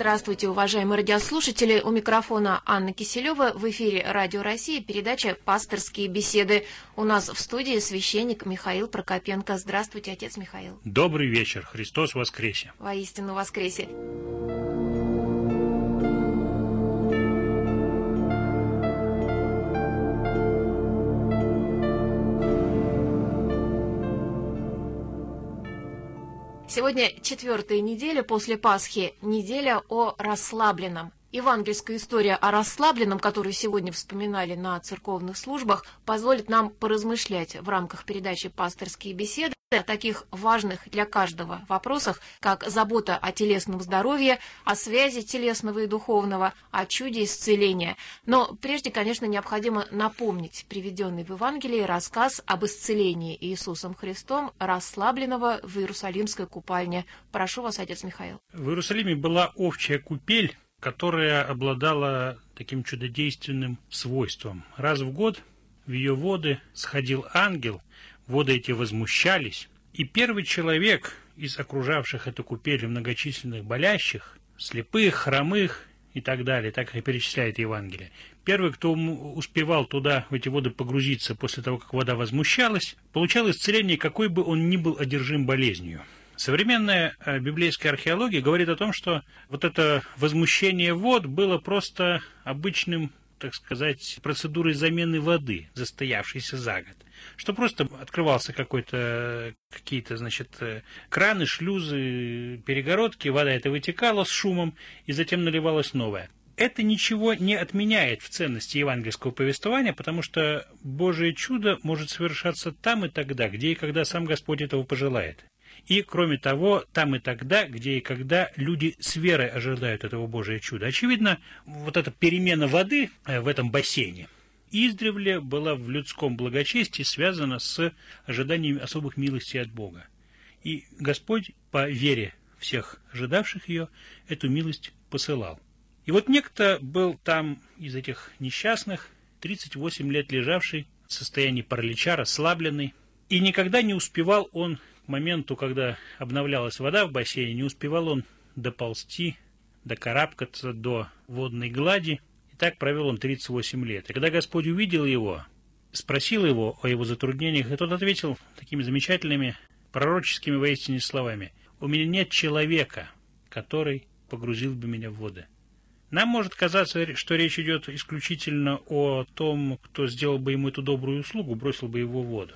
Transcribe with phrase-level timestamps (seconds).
[0.00, 1.82] Здравствуйте, уважаемые радиослушатели.
[1.84, 3.52] У микрофона Анна Киселева.
[3.54, 6.64] В эфире Радио России передача «Пасторские беседы».
[6.96, 9.58] У нас в студии священник Михаил Прокопенко.
[9.58, 10.80] Здравствуйте, отец Михаил.
[10.86, 11.68] Добрый вечер.
[11.70, 12.72] Христос воскресе.
[12.78, 13.90] Воистину воскресе.
[26.70, 31.10] Сегодня четвертая неделя после Пасхи, неделя о расслабленном.
[31.32, 38.04] Евангельская история о расслабленном, которую сегодня вспоминали на церковных службах, позволит нам поразмышлять в рамках
[38.04, 44.74] передачи «Пасторские беседы» о таких важных для каждого вопросах, как забота о телесном здоровье, о
[44.74, 47.96] связи телесного и духовного, о чуде исцеления.
[48.26, 55.78] Но прежде, конечно, необходимо напомнить приведенный в Евангелии рассказ об исцелении Иисусом Христом расслабленного в
[55.78, 57.06] Иерусалимской купальне.
[57.30, 58.40] Прошу вас, отец Михаил.
[58.52, 64.64] В Иерусалиме была овчая купель, которая обладала таким чудодейственным свойством.
[64.76, 65.40] Раз в год
[65.86, 67.80] в ее воды сходил ангел–
[68.30, 76.20] Воды эти возмущались, и первый человек из окружавших эту купель многочисленных болящих, слепых, хромых и
[76.20, 78.12] так далее, так и перечисляет Евангелие.
[78.44, 83.98] Первый, кто успевал туда, в эти воды погрузиться после того, как вода возмущалась, получал исцеление,
[83.98, 86.00] какой бы он ни был одержим болезнью.
[86.40, 93.10] Современная э, библейская археология говорит о том, что вот это возмущение вод было просто обычным,
[93.38, 96.96] так сказать, процедурой замены воды, застоявшейся за год
[97.36, 100.80] что просто открывался какой-то, какие-то, значит, э,
[101.10, 104.74] краны, шлюзы, перегородки, вода это вытекала с шумом,
[105.04, 106.30] и затем наливалась новая.
[106.56, 113.04] Это ничего не отменяет в ценности евангельского повествования, потому что Божие чудо может совершаться там
[113.04, 115.44] и тогда, где и когда сам Господь этого пожелает.
[115.86, 120.60] И, кроме того, там и тогда, где и когда люди с верой ожидают этого Божия
[120.60, 120.86] чуда.
[120.86, 124.28] Очевидно, вот эта перемена воды э, в этом бассейне–
[124.70, 127.92] издревле была в людском благочестии связана с
[128.24, 130.06] ожиданием особых милостей от Бога.
[130.62, 133.88] И Господь по вере всех ожидавших ее
[134.28, 135.58] эту милость посылал.
[136.06, 139.08] И вот некто был там из этих несчастных,
[139.40, 142.94] 38 лет лежавший в состоянии паралича, расслабленный,
[143.28, 144.78] и никогда не успевал он
[145.10, 148.24] моменту, когда обновлялась вода в бассейне, не успевал он
[148.56, 149.36] доползти,
[149.84, 152.20] докарабкаться до водной глади,
[152.58, 154.08] так провел он 38 лет.
[154.08, 155.44] И когда Господь увидел его,
[155.92, 159.56] спросил его о его затруднениях, и тот ответил такими замечательными
[159.92, 161.52] пророческими воистине словами.
[161.80, 163.10] «У меня нет человека,
[163.48, 165.46] который погрузил бы меня в воды».
[166.10, 171.20] Нам может казаться, что речь идет исключительно о том, кто сделал бы ему эту добрую
[171.20, 172.54] услугу, бросил бы его в воду.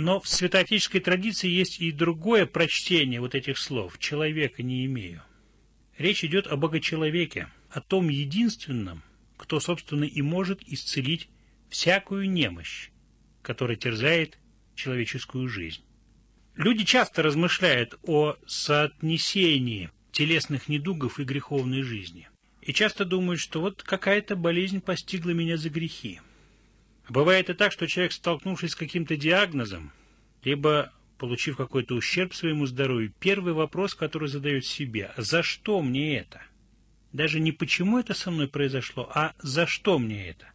[0.00, 5.22] Но в святоотеческой традиции есть и другое прочтение вот этих слов «человека не имею».
[5.98, 9.02] Речь идет о Богочеловеке, о том единственном,
[9.36, 11.28] кто, собственно, и может исцелить
[11.68, 12.88] всякую немощь,
[13.42, 14.38] которая терзает
[14.74, 15.82] человеческую жизнь.
[16.56, 22.30] Люди часто размышляют о соотнесении телесных недугов и греховной жизни.
[22.62, 26.20] И часто думают, что вот какая-то болезнь постигла меня за грехи.
[27.10, 29.90] Бывает и так, что человек, столкнувшись с каким-то диагнозом,
[30.44, 36.40] либо получив какой-то ущерб своему здоровью, первый вопрос, который задает себе, за что мне это?
[37.12, 40.52] Даже не почему это со мной произошло, а за что мне это.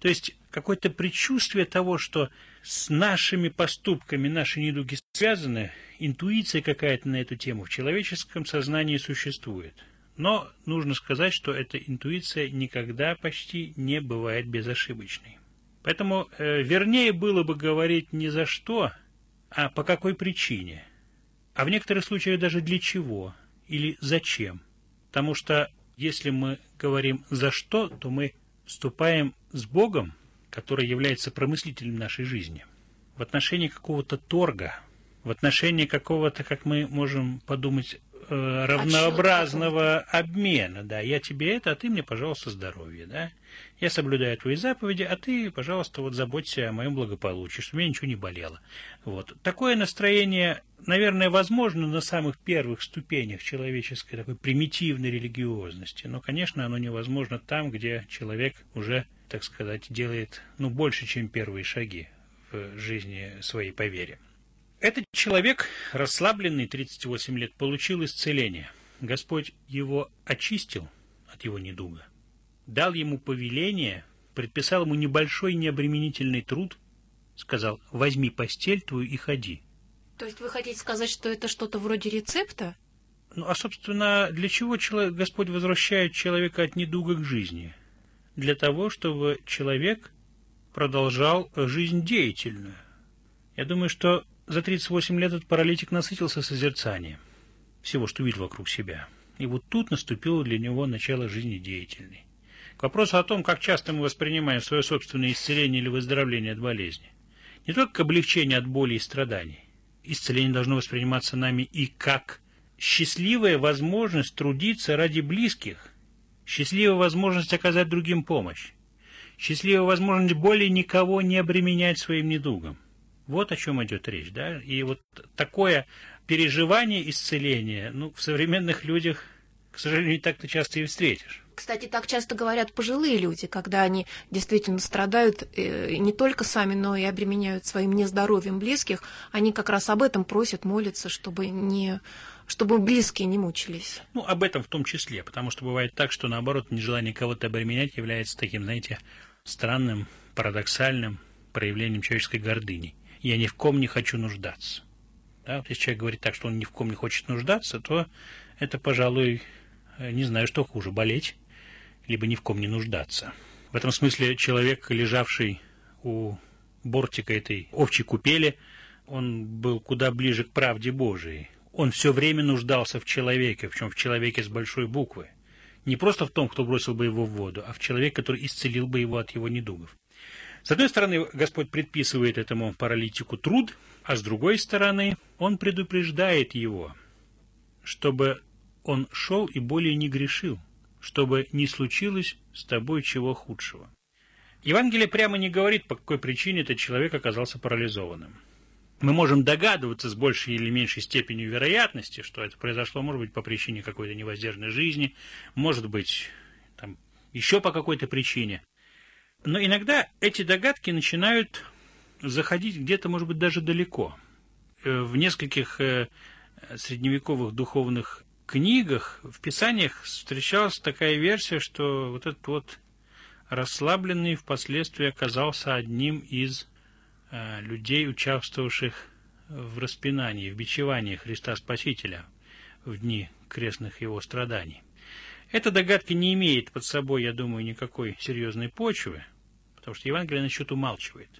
[0.00, 2.30] То есть какое-то предчувствие того, что
[2.62, 9.74] с нашими поступками наши недуги связаны, интуиция какая-то на эту тему в человеческом сознании существует.
[10.16, 15.36] Но нужно сказать, что эта интуиция никогда почти не бывает безошибочной.
[15.86, 18.90] Поэтому э, вернее было бы говорить не за что,
[19.50, 20.84] а по какой причине.
[21.54, 23.36] А в некоторых случаях даже для чего
[23.68, 24.62] или зачем.
[25.10, 30.14] Потому что если мы говорим «за что», то мы вступаем с Богом,
[30.50, 32.66] который является промыслителем нашей жизни,
[33.16, 34.74] в отношении какого-то торга,
[35.22, 41.76] в отношении какого-то, как мы можем подумать, э, равнообразного обмена, да, я тебе это, а
[41.76, 43.30] ты мне, пожалуйста, здоровье, да,
[43.80, 47.90] я соблюдаю твои заповеди, а ты, пожалуйста, вот заботься о моем благополучии, чтобы у меня
[47.90, 48.60] ничего не болело.
[49.04, 49.34] Вот.
[49.42, 56.78] Такое настроение, наверное, возможно на самых первых ступенях человеческой такой примитивной религиозности, но, конечно, оно
[56.78, 62.08] невозможно там, где человек уже, так сказать, делает, ну, больше, чем первые шаги
[62.52, 64.18] в жизни своей по вере.
[64.80, 68.70] Этот человек, расслабленный 38 лет, получил исцеление.
[69.00, 70.88] Господь его очистил
[71.32, 72.06] от его недуга,
[72.66, 74.04] дал ему повеление,
[74.34, 76.78] предписал ему небольшой необременительный труд,
[77.36, 79.62] сказал «возьми постель твою и ходи».
[80.18, 82.74] То есть вы хотите сказать, что это что-то вроде рецепта?
[83.34, 87.74] Ну, а, собственно, для чего человек, Господь возвращает человека от недуга к жизни?
[88.34, 90.10] Для того, чтобы человек
[90.72, 92.74] продолжал жизнь деятельную.
[93.56, 97.18] Я думаю, что за 38 лет этот паралитик насытился созерцанием
[97.82, 99.08] всего, что видел вокруг себя.
[99.38, 102.25] И вот тут наступило для него начало жизни деятельной.
[102.76, 107.10] К вопросу о том, как часто мы воспринимаем свое собственное исцеление или выздоровление от болезни.
[107.66, 109.60] Не только облегчение от боли и страданий.
[110.04, 112.40] Исцеление должно восприниматься нами и как
[112.78, 115.88] счастливая возможность трудиться ради близких,
[116.44, 118.72] счастливая возможность оказать другим помощь,
[119.38, 122.76] счастливая возможность более никого не обременять своим недугом.
[123.26, 124.60] Вот о чем идет речь, да?
[124.60, 125.00] И вот
[125.34, 125.86] такое
[126.26, 129.24] переживание исцеления, ну, в современных людях,
[129.76, 131.42] к сожалению, не так-то часто и встретишь.
[131.54, 136.96] Кстати, так часто говорят пожилые люди, когда они действительно страдают э, не только сами, но
[136.96, 139.02] и обременяют своим нездоровьем близких.
[139.32, 142.00] Они как раз об этом просят, молятся, чтобы не
[142.46, 144.00] чтобы близкие не мучились.
[144.14, 147.98] Ну, об этом в том числе, потому что бывает так, что наоборот нежелание кого-то обременять
[147.98, 148.98] является таким, знаете,
[149.44, 150.06] странным,
[150.36, 151.18] парадоксальным
[151.52, 152.94] проявлением человеческой гордыни.
[153.20, 154.82] Я ни в ком не хочу нуждаться.
[155.44, 158.06] Да, вот если человек говорит так, что он ни в ком не хочет нуждаться, то
[158.58, 159.42] это, пожалуй,
[159.98, 161.36] не знаю, что хуже, болеть
[162.06, 163.32] либо ни в ком не нуждаться.
[163.72, 165.60] В этом смысле человек, лежавший
[166.02, 166.36] у
[166.84, 168.56] бортика этой овчей купели,
[169.06, 171.50] он был куда ближе к правде Божией.
[171.72, 175.28] Он все время нуждался в человеке, причем в человеке с большой буквы.
[175.84, 178.86] Не просто в том, кто бросил бы его в воду, а в человеке, который исцелил
[178.86, 179.94] бы его от его недугов.
[180.62, 186.92] С одной стороны, Господь предписывает этому паралитику труд, а с другой стороны, Он предупреждает его,
[187.84, 188.40] чтобы
[188.86, 190.58] он шел и более не грешил
[191.06, 193.88] чтобы не случилось с тобой чего худшего.
[194.64, 198.34] Евангелие прямо не говорит, по какой причине этот человек оказался парализованным.
[199.00, 203.40] Мы можем догадываться с большей или меньшей степенью вероятности, что это произошло, может быть, по
[203.40, 205.14] причине какой-то невоздержанной жизни,
[205.54, 206.28] может быть,
[206.76, 206.96] там,
[207.32, 208.62] еще по какой-то причине.
[209.44, 211.62] Но иногда эти догадки начинают
[212.20, 214.18] заходить где-то, может быть, даже далеко.
[214.82, 216.08] Э, в нескольких э,
[216.74, 222.78] средневековых духовных книгах, в писаниях встречалась такая версия, что вот этот вот
[223.48, 226.66] расслабленный впоследствии оказался одним из
[227.30, 228.94] э, людей, участвовавших
[229.48, 232.24] в распинании, в бичевании Христа Спасителя
[232.84, 234.82] в дни крестных его страданий.
[235.52, 239.24] Эта догадка не имеет под собой, я думаю, никакой серьезной почвы,
[239.76, 241.30] потому что Евангелие насчет умалчивает.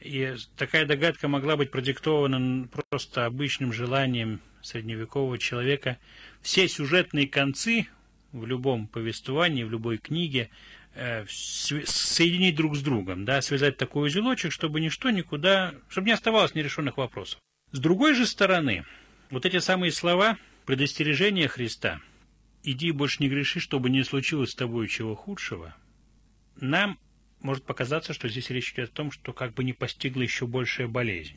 [0.00, 5.98] И такая догадка могла быть продиктована просто обычным желанием средневекового человека
[6.42, 7.88] все сюжетные концы
[8.32, 10.50] в любом повествовании, в любой книге
[10.94, 16.54] э, соединить друг с другом, да, связать такой узелочек, чтобы ничто никуда, чтобы не оставалось
[16.54, 17.40] нерешенных вопросов.
[17.72, 18.84] С другой же стороны,
[19.30, 22.00] вот эти самые слова предостережения Христа
[22.62, 25.74] «Иди больше не греши, чтобы не случилось с тобой чего худшего»,
[26.60, 26.98] нам
[27.40, 30.88] может показаться, что здесь речь идет о том, что как бы не постигла еще большая
[30.88, 31.36] болезнь.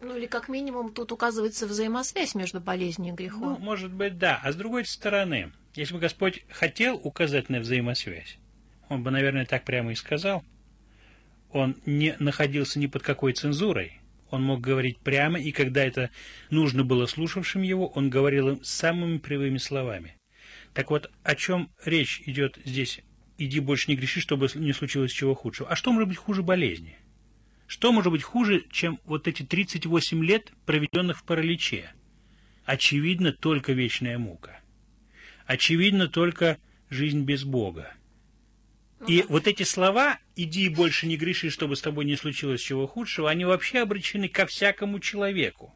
[0.00, 3.52] Ну или как минимум тут указывается взаимосвязь между болезнью и грехом.
[3.52, 4.40] Ну, может быть, да.
[4.42, 8.38] А с другой стороны, если бы Господь хотел указать на взаимосвязь,
[8.88, 10.42] он бы, наверное, так прямо и сказал.
[11.52, 14.00] Он не находился ни под какой цензурой.
[14.30, 16.10] Он мог говорить прямо, и когда это
[16.50, 20.16] нужно было слушавшим его, он говорил им самыми прямыми словами.
[20.72, 23.00] Так вот, о чем речь идет здесь?
[23.38, 25.68] Иди больше не греши, чтобы не случилось чего худшего.
[25.68, 26.96] А что может быть хуже болезни?
[27.70, 31.92] Что может быть хуже, чем вот эти 38 лет, проведенных в параличе?
[32.64, 34.58] Очевидно, только вечная мука.
[35.46, 36.58] Очевидно, только
[36.90, 37.94] жизнь без Бога.
[39.06, 42.88] И вот эти слова «иди и больше не греши, чтобы с тобой не случилось чего
[42.88, 45.72] худшего», они вообще обречены ко всякому человеку.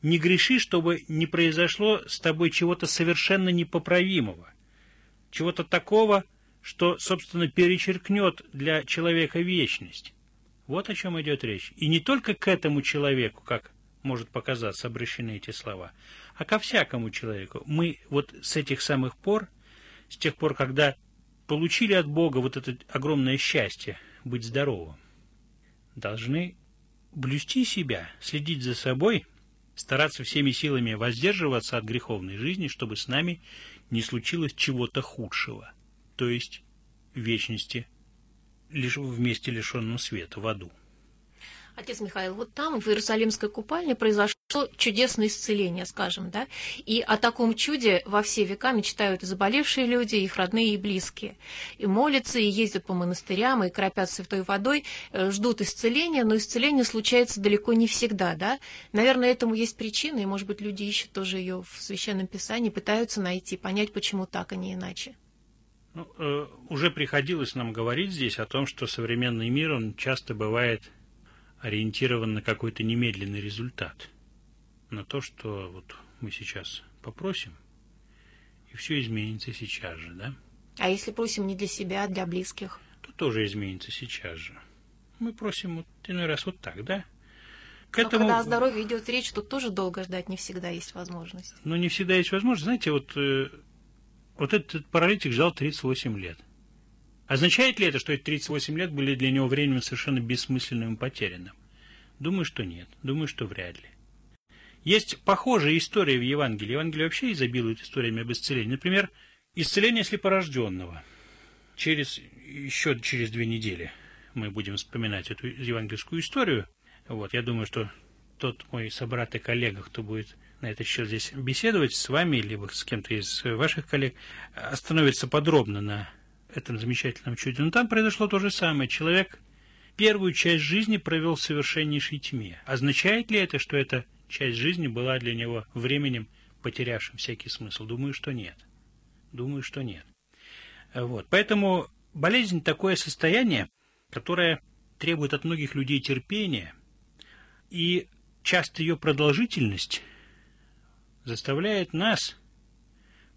[0.00, 4.50] Не греши, чтобы не произошло с тобой чего-то совершенно непоправимого,
[5.30, 6.24] чего-то такого,
[6.62, 10.14] что, собственно, перечеркнет для человека вечность.
[10.68, 11.72] Вот о чем идет речь.
[11.76, 13.72] И не только к этому человеку, как
[14.02, 15.92] может показаться, обращены эти слова,
[16.36, 17.62] а ко всякому человеку.
[17.66, 19.48] Мы вот с этих самых пор,
[20.10, 20.94] с тех пор, когда
[21.46, 24.96] получили от Бога вот это огромное счастье быть здоровым,
[25.96, 26.54] должны
[27.12, 29.24] блюсти себя, следить за собой,
[29.74, 33.40] стараться всеми силами воздерживаться от греховной жизни, чтобы с нами
[33.90, 35.72] не случилось чего-то худшего,
[36.16, 36.62] то есть
[37.14, 37.86] вечности
[38.70, 40.70] лишь в месте лишенном света, в аду.
[41.76, 46.46] Отец Михаил, вот там, в Иерусалимской купальне, произошло произошло чудесное исцеление, скажем, да,
[46.78, 50.76] и о таком чуде во все века мечтают и заболевшие люди, и их родные и
[50.76, 51.36] близкие,
[51.76, 56.84] и молятся, и ездят по монастырям, и кропят святой водой, э, ждут исцеления, но исцеление
[56.84, 58.58] случается далеко не всегда, да,
[58.92, 63.20] наверное, этому есть причина, и, может быть, люди ищут тоже ее в Священном Писании, пытаются
[63.20, 65.14] найти, понять, почему так, а не иначе.
[65.98, 70.82] Ну, э, уже приходилось нам говорить здесь о том, что современный мир, он часто бывает
[71.60, 74.08] ориентирован на какой-то немедленный результат–
[74.90, 77.52] на то, что вот мы сейчас попросим,
[78.72, 80.34] и все изменится сейчас же, да?
[80.78, 82.80] А если просим не для себя, а для близких?
[83.02, 84.58] То тоже изменится сейчас же.
[85.18, 87.04] Мы просим вот иной раз вот так, да?
[87.90, 88.24] К Но этому...
[88.24, 91.54] когда о здоровье идет речь, тут тоже долго ждать не всегда есть возможность.
[91.64, 92.64] Но не всегда есть возможность.
[92.64, 93.48] Знаете, вот, э,
[94.38, 96.38] вот этот паралитик ждал 38 лет.
[97.26, 101.54] Означает ли это, что эти 38 лет были для него временем совершенно бессмысленным и потерянным?
[102.18, 102.88] Думаю, что нет.
[103.02, 103.88] Думаю, что вряд ли.
[104.84, 106.72] Есть похожие истории в Евангелии.
[106.72, 108.70] Евангелие вообще изобилует историями об исцелении.
[108.70, 109.10] Например,
[109.54, 111.02] исцеление слепорожденного.
[111.76, 113.92] Через, еще через две недели
[114.34, 116.66] мы будем вспоминать эту евангельскую историю.
[117.08, 117.90] Вот, я думаю, что
[118.38, 122.68] тот мой собрат и коллега, кто будет на этот счет здесь беседовать с вами, либо
[122.72, 124.14] с кем-то из ваших коллег,
[124.54, 126.10] остановится подробно на
[126.54, 127.62] этом замечательном чуде.
[127.62, 128.88] Но там произошло то же самое.
[128.88, 129.38] Человек
[129.96, 132.60] первую часть жизни провел в совершеннейшей тьме.
[132.66, 136.28] Означает ли это, что это часть жизни была для него временем,
[136.62, 137.84] потерявшим всякий смысл?
[137.84, 138.56] Думаю, что нет.
[139.32, 140.04] Думаю, что нет.
[140.94, 141.26] Вот.
[141.30, 143.68] Поэтому болезнь такое состояние,
[144.10, 144.60] которое
[144.98, 146.74] требует от многих людей терпения,
[147.70, 148.08] и
[148.42, 150.02] часто ее продолжительность
[151.28, 152.36] заставляет нас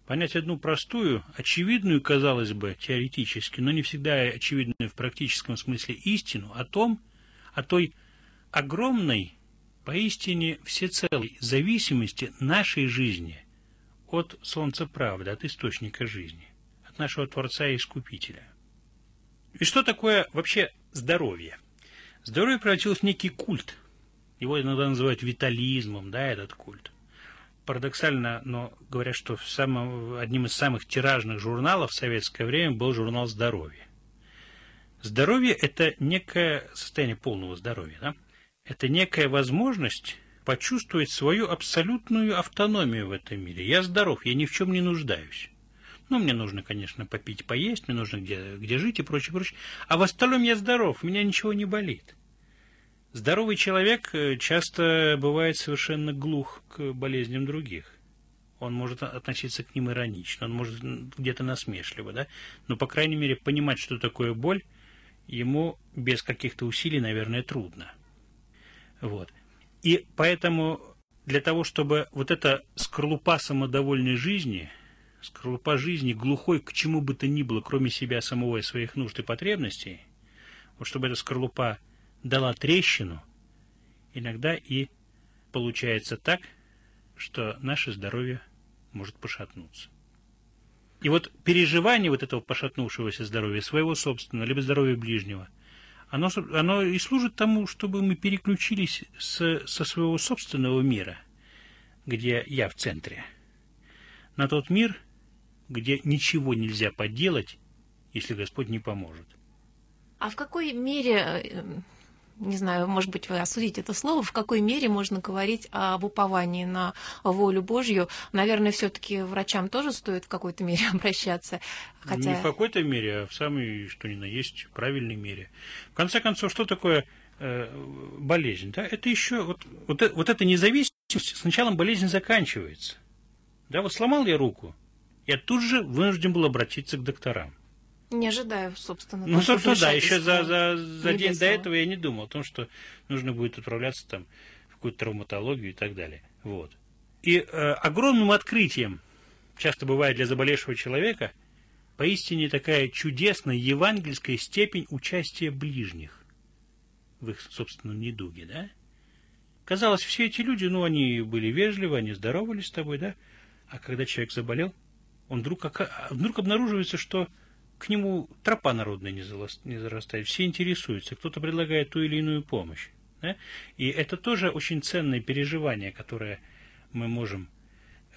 [0.06, 6.52] понять одну простую, очевидную, казалось бы, теоретически, но не всегда очевидную в практическом смысле истину
[6.54, 7.00] о том,
[7.52, 7.94] о той
[8.50, 9.34] огромной
[9.84, 13.44] поистине всецелой зависимости нашей жизни
[14.08, 16.48] от Солнца Правды, от источника жизни,
[16.84, 18.46] от нашего Творца и Искупителя.
[19.58, 21.58] И что такое вообще здоровье?
[22.24, 23.76] Здоровье превратилось в некий культ.
[24.40, 26.90] Его иногда называют витализмом, да, этот культ.
[27.64, 33.26] Парадоксально, но говорят, что самым, одним из самых тиражных журналов в советское время был журнал
[33.26, 33.86] «Здоровье».
[35.02, 38.14] Здоровье– это некое состояние полного здоровья, да?
[38.64, 43.66] это некая возможность почувствовать свою абсолютную автономию в этом мире.
[43.66, 45.50] Я здоров, я ни в чем не нуждаюсь.
[46.08, 49.58] Ну, мне нужно, конечно, попить, поесть, мне нужно где, где жить и прочее, прочее.
[49.88, 52.14] А в остальном я здоров, у меня ничего не болит.
[53.12, 57.94] Здоровый человек э, часто бывает совершенно глух к болезням других.
[58.58, 60.82] Он может относиться к ним иронично, он может
[61.18, 62.26] где-то насмешливо, да?
[62.68, 64.62] Но, по крайней мере, понимать, что такое боль,
[65.26, 67.92] ему без каких-то усилий, наверное, трудно.
[69.02, 69.30] Вот.
[69.82, 70.80] И поэтому
[71.26, 74.70] для того, чтобы вот эта скорлупа самодовольной жизни,
[75.20, 79.18] скорлупа жизни, глухой к чему бы то ни было, кроме себя самого и своих нужд
[79.18, 80.00] и потребностей,
[80.78, 81.78] вот чтобы эта скорлупа
[82.22, 83.22] дала трещину,
[84.14, 84.88] иногда и
[85.52, 86.40] получается так,
[87.16, 88.40] что наше здоровье
[88.92, 89.88] может пошатнуться.
[91.00, 95.48] И вот переживание вот этого пошатнувшегося здоровья, своего собственного, либо здоровья ближнего–
[96.12, 101.16] оно, оно и служит тому, чтобы мы переключились с, со своего собственного мира,
[102.04, 103.24] где я в центре,
[104.36, 105.00] на тот мир,
[105.70, 107.56] где ничего нельзя поделать,
[108.12, 109.24] если Господь не поможет.
[110.18, 111.64] А в какой мере э,
[112.42, 116.64] не знаю, может быть, вы осудите это слово, в какой мере можно говорить об уповании
[116.64, 118.08] на волю Божью.
[118.32, 121.60] Наверное, все-таки врачам тоже стоит в какой-то мере обращаться.
[122.00, 122.30] Хотя...
[122.30, 125.50] Не в какой-то мере, а в самой, что ни на есть, правильной мере.
[125.92, 127.04] В конце концов, что такое
[127.38, 127.70] э,
[128.18, 128.72] болезнь?
[128.72, 128.84] Да?
[128.84, 132.96] Это еще, вот, вот, вот эта независимость, с началом болезнь заканчивается.
[133.68, 134.74] Да, вот сломал я руку,
[135.26, 137.54] я тут же вынужден был обратиться к докторам.
[138.12, 139.26] Не ожидаю, собственно.
[139.26, 142.44] Ну, собственно, да, еще за, за, за день до этого я не думал о том,
[142.44, 142.68] что
[143.08, 144.26] нужно будет отправляться там
[144.68, 146.22] в какую-то травматологию и так далее.
[146.42, 146.70] Вот.
[147.22, 149.00] И э, огромным открытием,
[149.56, 151.32] часто бывает для заболевшего человека,
[151.96, 156.18] поистине такая чудесная евангельская степень участия ближних
[157.20, 158.68] в их собственном недуге, да?
[159.64, 163.14] Казалось, все эти люди, ну, они были вежливы, они здоровались с тобой, да?
[163.68, 164.74] А когда человек заболел,
[165.28, 165.64] он вдруг,
[166.10, 167.28] вдруг обнаруживается, что
[167.82, 172.90] к нему тропа народная не, зарастает, все интересуются, кто-то предлагает ту или иную помощь.
[173.20, 173.34] Да?
[173.76, 176.40] И это тоже очень ценное переживание, которое
[176.92, 177.48] мы можем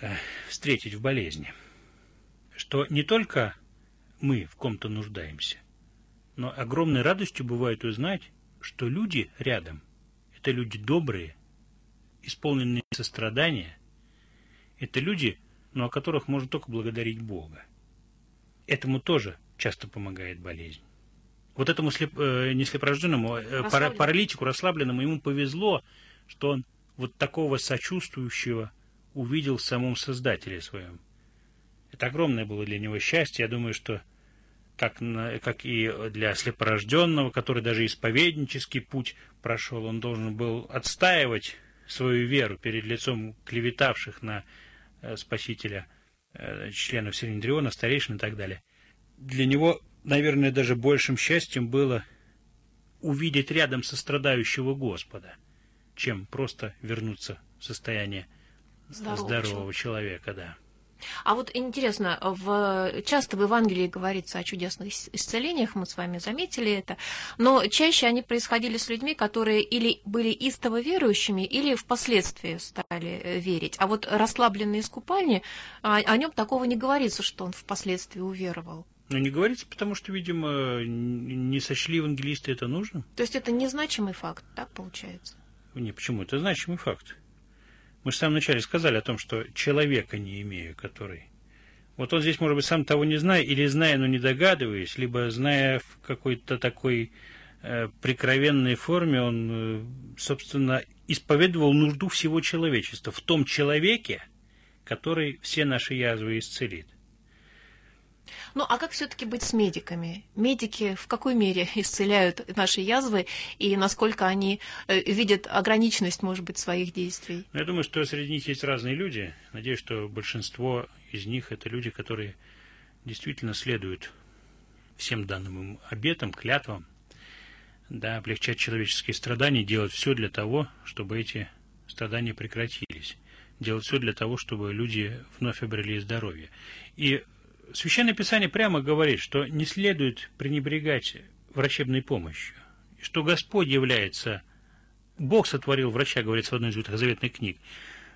[0.01, 0.13] э,
[0.49, 1.51] встретить в болезни.
[2.55, 3.55] Что не только
[4.21, 5.57] мы в ком-то нуждаемся,
[6.35, 8.21] но огромной радостью бывает узнать,
[8.61, 9.81] что люди рядом–
[10.37, 11.35] это люди добрые,
[12.21, 13.75] исполненные сострадания,
[14.77, 15.39] это люди,
[15.73, 17.65] ну, о которых можно только благодарить Бога.
[18.67, 20.81] Этому тоже часто помогает болезнь.
[21.55, 25.81] Вот этому слеп, э, не слепорожденному, э, пара, паралитику, расслабленному, ему повезло,
[26.27, 26.65] что он
[26.97, 28.71] вот такого сочувствующего
[29.13, 30.99] увидел в самом Создателе своем.
[31.91, 33.43] Это огромное было для него счастье.
[33.43, 34.01] Я думаю, что
[34.75, 34.97] как,
[35.41, 41.55] как и для слепорожденного, который даже исповеднический путь прошел, он должен был отстаивать
[41.87, 44.43] свою веру перед лицом клеветавших на
[45.01, 45.87] э, Спасителя
[46.33, 48.61] э, членов Синедриона, старейшин и так далее.
[49.17, 52.03] Для него, наверное, даже большим счастьем было
[53.01, 55.35] увидеть рядом сострадающего Господа,
[55.95, 58.27] чем просто вернуться в состояние
[58.89, 60.57] здорового, здорового человека, да.
[61.23, 66.71] А вот интересно, в, часто в Евангелии говорится о чудесных исцелениях, мы с вами заметили
[66.71, 66.97] это,
[67.37, 73.39] но чаще они происходили с людьми, которые или были истово верующими, или впоследствии стали э,
[73.39, 73.75] верить.
[73.77, 75.43] А вот расслабленный из купальни,
[75.81, 78.85] о, о нем такого не говорится, что он впоследствии уверовал.
[79.09, 83.03] Ну, не говорится, потому что, видимо, не сочли евангелисты это нужно.
[83.15, 85.35] То есть это незначимый факт, так получается?
[85.75, 86.23] Не, почему?
[86.23, 87.15] Это значимый факт.
[88.03, 91.25] Мы же в самом начале сказали о том, что человека не имею, который...
[91.97, 95.29] Вот он здесь, может быть, сам того не зная, или зная, но не догадываясь, либо
[95.31, 97.11] зная в какой-то такой
[97.61, 99.83] э, прикровенной форме, он, э,
[100.17, 104.23] собственно, исповедовал нужду всего человечества в том человеке,
[104.83, 106.87] который все наши язвы исцелит.
[108.53, 110.23] Ну, а как все-таки быть с медиками?
[110.35, 113.27] Медики в какой мере исцеляют наши язвы
[113.59, 117.45] и насколько они э, видят ограниченность, может быть, своих действий?
[117.53, 119.33] Ну, я думаю, что среди них есть разные люди.
[119.53, 122.35] Надеюсь, что большинство из них это люди, которые
[123.05, 124.11] действительно следуют
[124.97, 126.85] всем данным им обетам, клятвам,
[127.89, 131.47] да, облегчать человеческие страдания, делать все для того, чтобы эти
[131.87, 133.17] страдания прекратились
[133.59, 136.49] делать все для того, чтобы люди вновь обрели здоровье.
[136.97, 137.23] И
[137.73, 141.17] Священное Писание прямо говорит, что не следует пренебрегать
[141.53, 142.55] врачебной помощью,
[143.01, 144.41] что Господь является,
[145.17, 147.57] Бог сотворил врача, говорится в одной из ветхозаветных книг.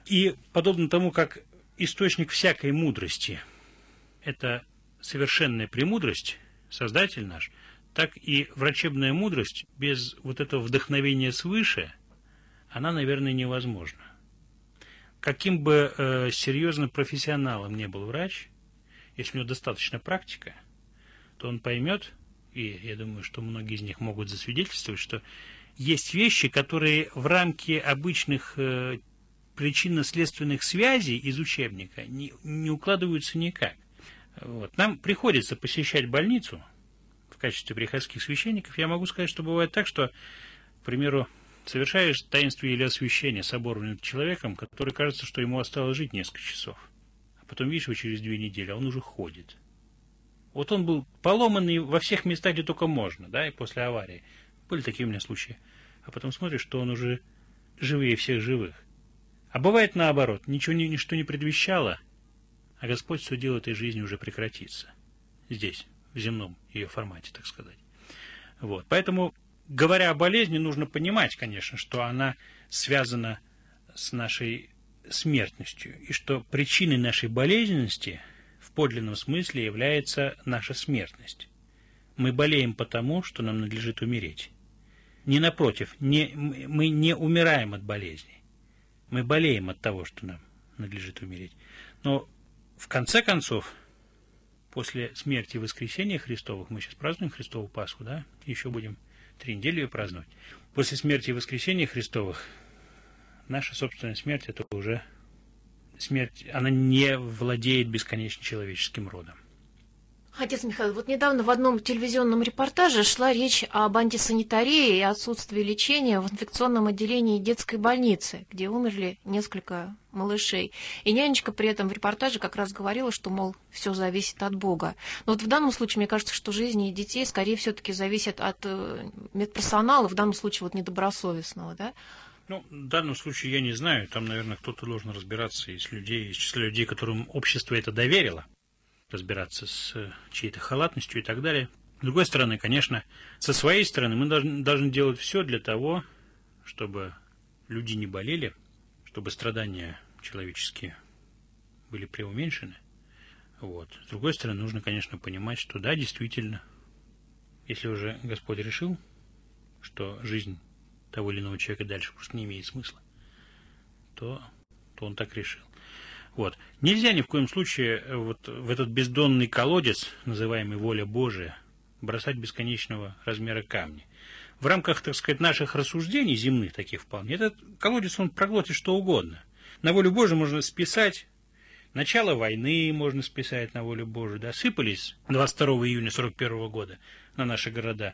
[0.06, 1.40] И подобно тому, как
[1.78, 3.40] источник всякой мудрости–
[4.24, 4.64] это
[5.02, 6.38] совершенная премудрость,
[6.70, 7.50] Создатель наш,
[7.96, 11.92] так и врачебная мудрость без вот этого вдохновения свыше,
[12.70, 14.04] она, наверное, невозможна.
[15.20, 18.49] Каким бы э, серьезным профессионалом не был врач–
[19.20, 20.54] если у него достаточно практика,
[21.38, 22.14] то он поймет,
[22.54, 25.22] и я думаю, что многие из них могут засвидетельствовать, что
[25.78, 28.98] есть вещи, которые в рамки обычных э,
[29.56, 33.76] причинно-следственных связей из учебника не, не укладываются никак.
[34.40, 34.78] Вот.
[34.78, 36.64] Нам приходится посещать больницу
[37.30, 38.78] в качестве приходских священников.
[38.78, 40.12] Я могу сказать, что бывает так, что,
[40.82, 41.28] к примеру,
[41.66, 46.90] совершаешь таинство или освящение соборным человеком, который кажется, что ему осталось жить несколько часов.
[47.50, 49.58] Потом видишь его через две недели, а он уже ходит.
[50.54, 54.24] Вот он был поломанный во всех местах, где только можно, да, и после аварии.
[54.70, 55.58] Были такие у меня случаи.
[56.04, 57.22] А потом смотришь, что он уже
[57.80, 58.76] живее всех живых.
[59.50, 62.00] А бывает наоборот, ничего ничто не предвещало,
[62.80, 64.94] а Господь судил этой жизни уже прекратится.
[65.50, 67.78] Здесь, в земном ее формате, так сказать.
[68.62, 68.86] Вот.
[68.90, 69.34] Поэтому,
[69.68, 72.36] говоря о болезни, нужно понимать, конечно, что она
[72.70, 73.40] связана
[73.96, 74.70] с нашей
[75.12, 78.22] смертностью, и что причиной нашей болезненности
[78.60, 81.48] в подлинном смысле является наша смертность.
[82.18, 84.52] Мы болеем потому, что нам надлежит умереть.
[85.26, 88.42] Не напротив, не, мы не умираем от болезни.
[89.10, 90.40] Мы болеем от того, что нам
[90.78, 91.52] надлежит умереть.
[92.04, 92.28] Но
[92.78, 93.74] в конце концов,
[94.72, 98.26] после смерти и воскресения Христовых, мы сейчас празднуем Христову Пасху, да?
[98.46, 98.98] Еще будем
[99.38, 100.28] три недели ее праздновать.
[100.74, 102.46] После смерти и воскресения Христовых
[103.50, 105.02] Наша собственная смерть– это уже
[105.98, 109.34] смерть, она не владеет бесконечно человеческим родом.
[110.38, 116.22] Отец Михаил, вот недавно в одном телевизионном репортаже шла речь об антисанитарии и отсутствии лечения
[116.22, 120.72] в инфекционном отделении детской больницы, где умерли несколько малышей.
[121.04, 124.96] И нянечка при этом в репортаже как раз говорила, что, мол, все зависит от Бога.
[125.26, 129.10] Но вот в данном случае, мне кажется, что жизни детей скорее все-таки зависят от э,
[129.34, 131.94] медперсонала, в данном случае вот недобросовестного, да?
[132.50, 134.08] Ну, в данном случае я не знаю.
[134.08, 138.44] Там, наверное, кто-то должен разбираться из людей, из числа людей, которым общество это доверило,
[139.12, 141.70] разбираться с э, чьей-то халатностью и так далее.
[142.00, 143.04] С другой стороны, конечно,
[143.38, 146.04] со своей стороны мы должны, должны делать все для того,
[146.66, 147.14] чтобы
[147.68, 148.56] люди не болели,
[149.06, 150.98] чтобы страдания человеческие
[151.92, 152.76] были преуменьшены.
[153.62, 153.90] Вот.
[154.08, 156.64] С другой стороны, нужно, конечно, понимать, что да, действительно,
[157.68, 158.98] если уже Господь решил,
[159.82, 160.58] что жизнь
[161.12, 163.00] того или иного человека дальше просто не имеет смысла,
[164.16, 164.42] то,
[164.96, 165.62] то он так решил.
[166.36, 166.58] Вот.
[166.82, 171.58] Нельзя ни в коем случае вот в этот бездонный колодец, называемый воля Божия,
[172.02, 174.06] бросать бесконечного размера камни.
[174.60, 179.42] В рамках, так сказать, наших рассуждений земных таких вполне, этот колодец, он проглотит что угодно.
[179.82, 181.28] На волю Божию можно списать
[181.94, 184.40] Начало войны можно списать на волю Божию.
[184.40, 187.00] Да, сыпались 22 июня 41 года
[187.36, 188.14] на наши города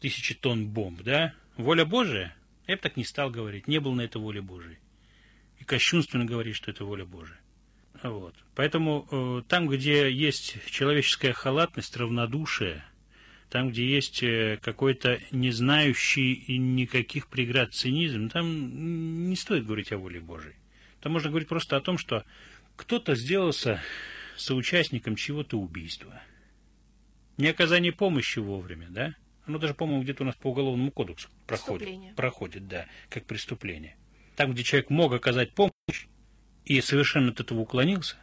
[0.00, 1.32] тысячи тонн бомб, да?
[1.58, 2.34] Воля Божия?
[2.68, 3.66] Я бы так не стал говорить.
[3.66, 4.78] Не было на это воли Божией.
[5.58, 7.38] И кощунственно говорить, что это воля Божия.
[8.04, 8.34] Вот.
[8.54, 12.84] Поэтому э, там, где есть человеческая халатность, равнодушие,
[13.50, 19.98] там, где есть э, какой-то не знающий никаких преград цинизм, там не стоит говорить о
[19.98, 20.54] воле Божией.
[21.00, 22.24] Там можно говорить просто о том, что
[22.76, 23.82] кто-то сделался
[24.36, 26.22] соучастником чего-то убийства.
[27.36, 29.14] Не оказание помощи вовремя, да?
[29.48, 33.96] Оно даже, по-моему, где-то у нас по уголовному кодексу проходит, проходит, да, как преступление.
[34.36, 36.06] Там, где человек мог оказать помощь
[36.64, 38.16] и совершенно от этого уклонился,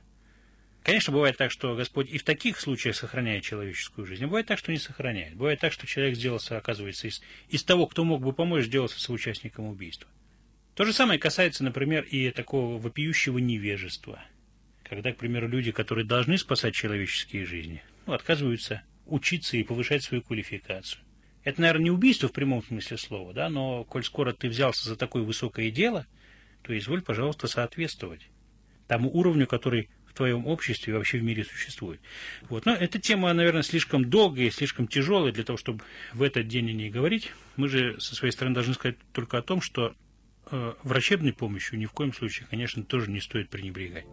[0.83, 4.59] Конечно, бывает так, что Господь и в таких случаях сохраняет человеческую жизнь, а бывает так,
[4.59, 5.33] что не сохраняет.
[5.33, 9.65] Бывает так, что человек сделался, оказывается, из, из того, кто мог бы помочь, сделался соучастником
[9.65, 10.07] убийства.
[10.75, 14.23] То же самое касается, например, и такого вопиющего невежества–
[14.87, 20.21] когда, к примеру, люди, которые должны спасать человеческие жизни, ну, отказываются учиться и повышать свою
[20.21, 21.01] квалификацию.
[21.45, 24.95] Это, наверное, не убийство в прямом смысле слова, да, но коль скоро ты взялся за
[24.95, 26.05] такое высокое дело,
[26.63, 28.27] то изволь, пожалуйста, соответствовать
[28.87, 32.01] тому уровню, который в твоем обществе и вообще в мире существует.
[32.49, 32.65] Вот.
[32.65, 36.69] Но эта тема, наверное, слишком долгая и слишком тяжелая для того, чтобы в этот день
[36.69, 37.31] о ней говорить.
[37.57, 39.93] Мы же со своей стороны должны сказать только о том, что
[40.49, 44.05] э, врачебной помощью ни в коем случае, конечно, тоже не стоит пренебрегать.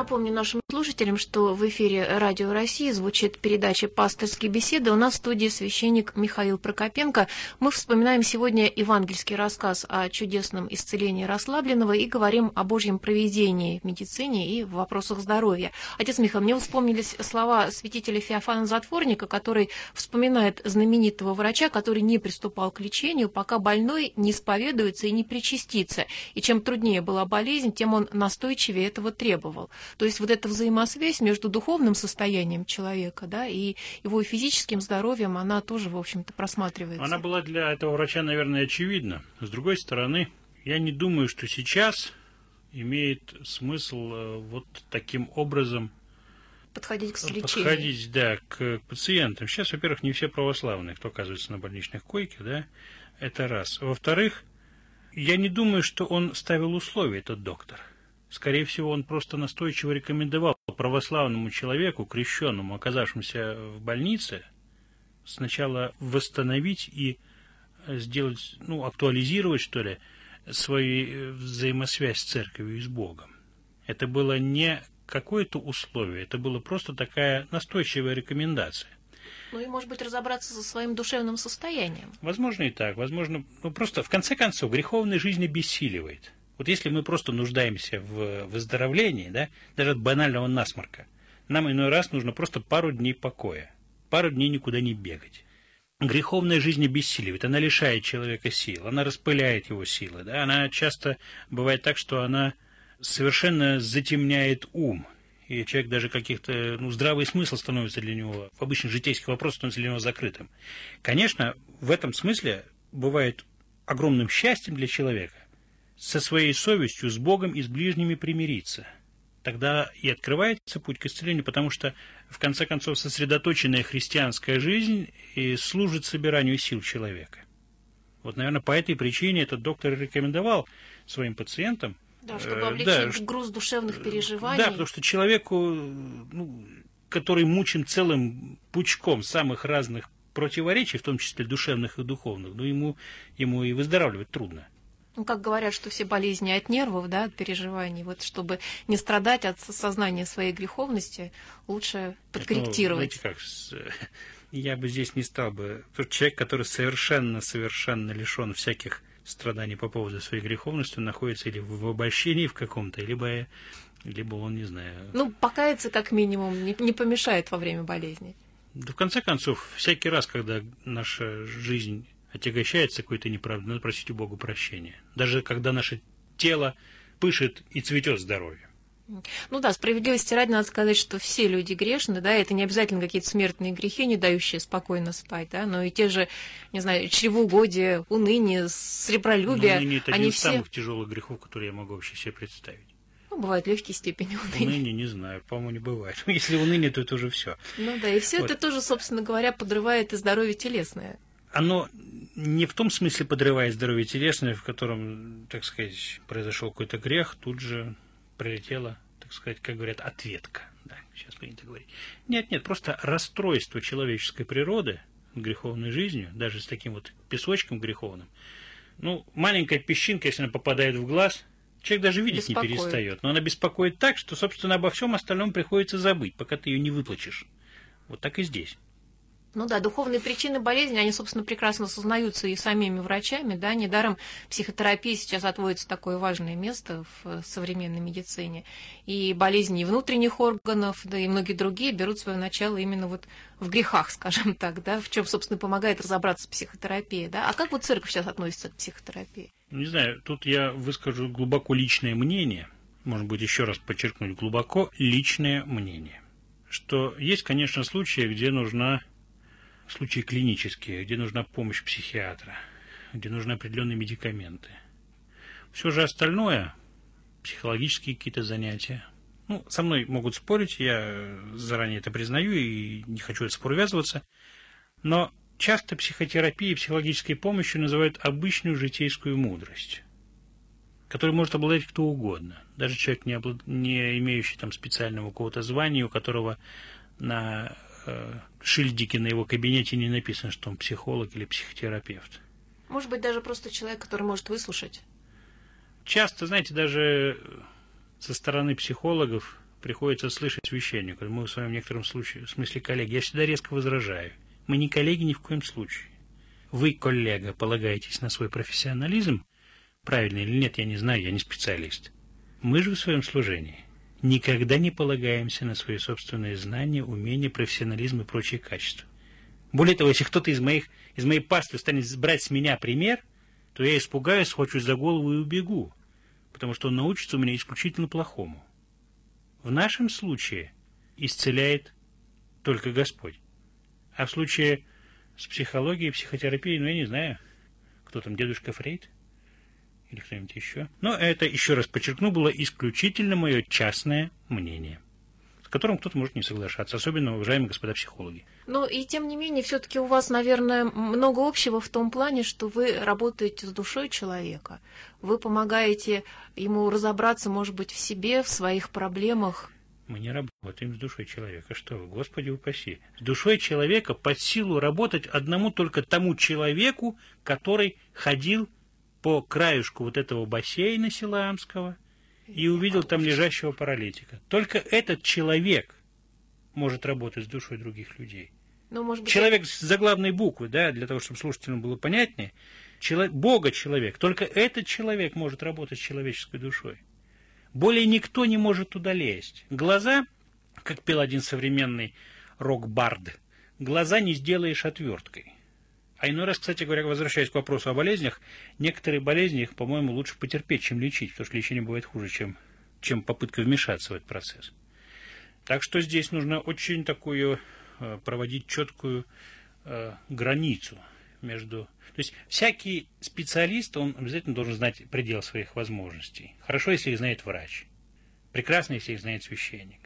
[0.00, 4.90] Напомню нашим слушателям, что в эфире Радио России звучит передача «Пасторские беседы».
[4.90, 7.28] У нас в студии священник Михаил Прокопенко.
[7.58, 13.84] Мы вспоминаем сегодня евангельский рассказ о чудесном исцелении расслабленного и говорим о Божьем проведении в
[13.84, 15.70] медицине и в вопросах здоровья.
[15.98, 22.70] Отец Михаил, мне вспомнились слова святителя Феофана Затворника, который вспоминает знаменитого врача, который не приступал
[22.70, 26.06] к лечению, пока больной не исповедуется и не причастится.
[26.32, 29.68] И чем труднее была болезнь, тем он настойчивее этого требовал.
[30.00, 35.60] То есть вот эта взаимосвязь между духовным состоянием человека да, и его физическим здоровьем, она
[35.60, 37.04] тоже, в общем-то, просматривается.
[37.04, 39.22] Она была для этого врача, наверное, очевидна.
[39.42, 40.28] С другой стороны,
[40.64, 42.14] я не думаю, что сейчас
[42.72, 45.90] имеет смысл э, вот таким образом
[46.72, 47.42] подходить к лечению.
[47.42, 49.48] Подходить, да, к пациентам.
[49.48, 52.64] Сейчас, во-первых, не все православные, кто оказывается на больничных койках, да,
[53.18, 53.78] это раз.
[53.82, 54.44] Во-вторых,
[55.12, 57.78] я не думаю, что он ставил условия, этот доктор.
[58.30, 64.44] Скорее всего, он просто настойчиво рекомендовал православному человеку, крещенному, оказавшемуся в больнице,
[65.24, 67.18] сначала восстановить и
[67.88, 69.98] сделать, ну, актуализировать, что ли,
[70.50, 73.30] свою э, взаимосвязь с церковью и с Богом.
[73.86, 78.90] Это было не какое-то условие, это было просто такая настойчивая рекомендация.
[79.52, 82.12] Ну и, может быть, разобраться со своим душевным состоянием.
[82.22, 82.96] Возможно и так.
[82.96, 86.32] Возможно, ну просто в конце концов греховная жизнь обессиливает.
[86.60, 91.06] Вот если мы просто нуждаемся в выздоровлении, да, даже от банального насморка,
[91.48, 93.72] нам иной раз нужно просто пару дней покоя,
[94.10, 95.42] пару дней никуда не бегать.
[96.00, 100.22] Греховная жизнь обессиливает, она лишает человека сил, она распыляет его силы.
[100.22, 100.42] Да?
[100.42, 101.16] Она часто
[101.48, 102.52] бывает так, что она
[103.00, 105.06] совершенно затемняет ум,
[105.48, 109.80] и человек даже каких-то, ну, здравый смысл становится для него, в обычных житейских вопросах становится
[109.80, 110.50] для него закрытым.
[111.00, 113.46] Конечно, в этом смысле бывает
[113.86, 115.39] огромным счастьем для человека,
[116.00, 118.86] со своей совестью, с Богом и с ближними примириться.
[119.42, 121.94] Тогда и открывается путь к исцелению, потому что,
[122.30, 127.40] в конце концов, сосредоточенная христианская жизнь и служит собиранию сил человека.
[128.22, 130.66] Вот, наверное, по этой причине этот доктор рекомендовал
[131.06, 134.58] своим пациентам да, чтобы э, облегчить да, груз душевных переживаний.
[134.62, 136.66] Да, потому что человеку, ну,
[137.10, 142.96] который мучим целым пучком самых разных противоречий, в том числе душевных и духовных, ну, ему,
[143.36, 144.66] ему и выздоравливать трудно
[145.16, 148.02] ну, как говорят, что все болезни от нервов, да, от переживаний.
[148.02, 151.32] Вот чтобы не страдать от сознания своей греховности,
[151.66, 153.12] лучше подкорректировать.
[153.14, 154.08] Ну, знаете как,
[154.52, 155.84] я бы здесь не стал бы.
[156.08, 162.46] Человек, который совершенно-совершенно лишен всяких страданий по поводу своей греховности, он находится или в обольщении
[162.46, 163.46] в каком-то, либо,
[164.04, 164.94] либо он, не знаю...
[165.12, 168.34] Ну, покаяться как минимум не, не помешает во время болезни.
[168.74, 174.14] Да, в конце концов, всякий раз, когда наша жизнь отягощается какой-то неправдой, надо просить у
[174.14, 174.96] Бога прощения.
[175.16, 176.00] Даже когда наше
[176.36, 176.74] тело
[177.18, 178.70] пышет и цветет здоровье.
[179.50, 183.28] Ну да, справедливости ради надо сказать, что все люди грешны, да, это не обязательно какие-то
[183.28, 186.28] смертные грехи, не дающие спокойно спать, да, но и те же,
[186.72, 190.52] не знаю, чревоугодие, уныние, сребролюбие, но уныние это они один из все...
[190.52, 192.86] самых тяжелых грехов, которые я могу вообще себе представить.
[193.30, 194.68] Ну, бывают легкие степени уныния.
[194.68, 196.16] Уныние не знаю, по-моему, не бывает.
[196.26, 197.56] Если уныние, то это уже все.
[197.78, 198.50] Ну да, и все Вот.
[198.50, 201.18] это тоже, собственно говоря, подрывает и здоровье телесное.
[201.52, 201.88] Оно
[202.36, 207.60] не в том смысле подрывает здоровье телесное, в котором, так сказать, произошел какой-то грех, тут
[207.60, 207.94] же
[208.36, 210.62] прилетела, так сказать, как говорят, ответка.
[210.84, 211.88] Да, сейчас принято говорить.
[212.28, 215.00] Нет, нет, просто расстройство человеческой природы
[215.34, 218.28] греховной жизнью, даже с таким вот песочком греховным.
[218.98, 221.44] Ну, маленькая песчинка, если она попадает в глаз,
[221.82, 222.70] человек даже видеть не Беспокоит.
[222.70, 223.22] перестает.
[223.22, 226.90] Но она беспокоит так, что, собственно, обо всем остальном приходится забыть, пока ты ее не
[226.90, 227.46] выплачешь.
[228.08, 228.76] Вот так и здесь.
[229.54, 234.16] Ну да, духовные причины болезни, они, собственно, прекрасно осознаются и самими врачами, да, недаром
[234.48, 238.64] психотерапии сейчас отводится такое важное место в э, современной медицине.
[239.06, 243.26] И болезни внутренних органов, да и многие другие берут свое начало именно вот
[243.58, 247.48] в грехах, скажем так, да, в чем, собственно, помогает разобраться психотерапия, да.
[247.48, 249.52] А как вот церковь сейчас относится к психотерапии?
[249.72, 252.68] Не знаю, тут я выскажу глубоко личное мнение,
[253.04, 256.20] может быть, еще раз подчеркнуть, глубоко личное мнение,
[256.68, 259.00] что есть, конечно, случаи, где нужна,
[259.90, 262.56] случаи клинические, где нужна помощь психиатра,
[263.12, 264.70] где нужны определенные медикаменты.
[265.72, 266.74] Все же остальное,
[267.42, 269.04] психологические какие-то занятия,
[269.48, 274.22] ну, со мной могут спорить, я заранее это признаю и не хочу в спор ввязываться,
[275.02, 280.02] но часто психотерапией и психологической помощью называют обычную житейскую мудрость,
[281.08, 286.04] которой может обладать кто угодно, даже человек, не, облад- не имеющий там специального какого-то звания,
[286.04, 286.58] у которого
[287.18, 287.76] на
[288.62, 292.40] шильдике на его кабинете не написано, что он психолог или психотерапевт.
[292.88, 295.00] Может быть, даже просто человек, который может выслушать.
[296.04, 297.38] Часто, знаете, даже
[298.18, 301.24] со стороны психологов приходится слышать священнику.
[301.26, 304.32] Мы с вами в некотором случае, в смысле коллеги, я всегда резко возражаю.
[304.66, 306.06] Мы не коллеги ни в коем случае.
[306.70, 309.44] Вы, коллега, полагаетесь на свой профессионализм,
[310.04, 312.12] правильно или нет, я не знаю, я не специалист.
[312.62, 313.84] Мы же в своем служении
[314.22, 319.06] никогда не полагаемся на свои собственные знания, умения, профессионализм и прочие качества.
[319.72, 323.20] Более того, если кто-то из моих из моей паствы станет брать с меня пример,
[323.74, 325.92] то я испугаюсь, схвачусь за голову и убегу,
[326.52, 328.64] потому что он научится у меня исключительно плохому.
[329.62, 330.72] В нашем случае
[331.16, 331.92] исцеляет
[332.62, 333.38] только Господь.
[334.16, 334.84] А в случае
[335.36, 337.38] с психологией и психотерапией, ну, я не знаю,
[338.04, 339.08] кто там, дедушка Фрейд?
[340.10, 340.88] Или кто-нибудь еще?
[341.00, 345.00] Но это, еще раз подчеркну, было исключительно мое частное мнение,
[345.64, 348.44] с которым кто-то может не соглашаться, особенно уважаемые господа психологи.
[348.66, 352.68] Ну и тем не менее, все-таки у вас, наверное, много общего в том плане, что
[352.68, 354.80] вы работаете с душой человека.
[355.22, 356.24] Вы помогаете
[356.56, 359.70] ему разобраться, может быть, в себе, в своих проблемах.
[360.08, 361.72] Мы не работаем с душой человека.
[361.72, 362.98] Что вы, Господи упаси.
[363.20, 368.68] С душой человека под силу работать одному только тому человеку, который ходил
[369.22, 371.96] по краюшку вот этого бассейна Силаамского
[372.46, 374.40] и увидел там лежащего паралитика.
[374.48, 375.94] Только этот человек
[376.74, 378.50] может работать с душой других людей.
[378.90, 382.52] Ну, может быть, Человек с заглавной буквы, да, для того, чтобы слушателям было понятнее.
[382.98, 384.18] Чело- Бога человек.
[384.18, 386.98] Только этот человек может работать с человеческой душой.
[387.72, 389.64] Более никто не может туда лезть.
[389.70, 390.26] Глаза,
[390.82, 392.14] как пел один современный
[392.58, 393.38] рок-бард,
[393.78, 395.54] глаза не сделаешь отверткой.
[396.20, 398.42] А иной раз, кстати говоря, возвращаясь к вопросу о болезнях,
[398.78, 402.58] некоторые болезни, их, по-моему, лучше потерпеть, чем лечить, потому что лечение бывает хуже, чем,
[403.00, 404.70] чем попытка вмешаться в этот процесс.
[405.64, 407.58] Так что здесь нужно очень такую
[408.00, 409.24] э, проводить четкую
[409.86, 410.98] э, границу
[411.40, 411.84] между...
[411.84, 416.54] То есть всякий специалист, он обязательно должен знать предел своих возможностей.
[416.66, 417.86] Хорошо, если их знает врач.
[418.52, 419.99] Прекрасно, если их знает священник.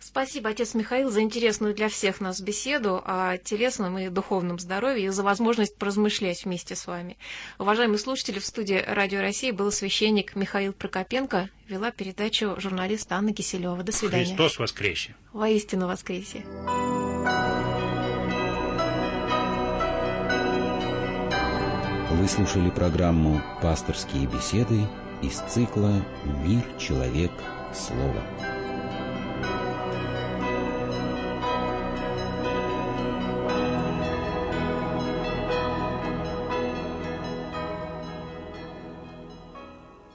[0.00, 5.08] Спасибо, отец Михаил, за интересную для всех нас беседу о телесном и духовном здоровье и
[5.08, 7.16] за возможность поразмышлять вместе с вами.
[7.58, 13.82] Уважаемые слушатели, в студии Радио России был священник Михаил Прокопенко, вела передачу журналист Анна Киселева.
[13.82, 14.26] До свидания.
[14.26, 15.14] Христос воскресе!
[15.32, 16.44] Воистину воскресе!
[22.10, 24.86] Вы слушали программу «Пасторские беседы»
[25.22, 26.04] из цикла
[26.44, 27.32] «Мир, человек,
[27.74, 28.51] слово».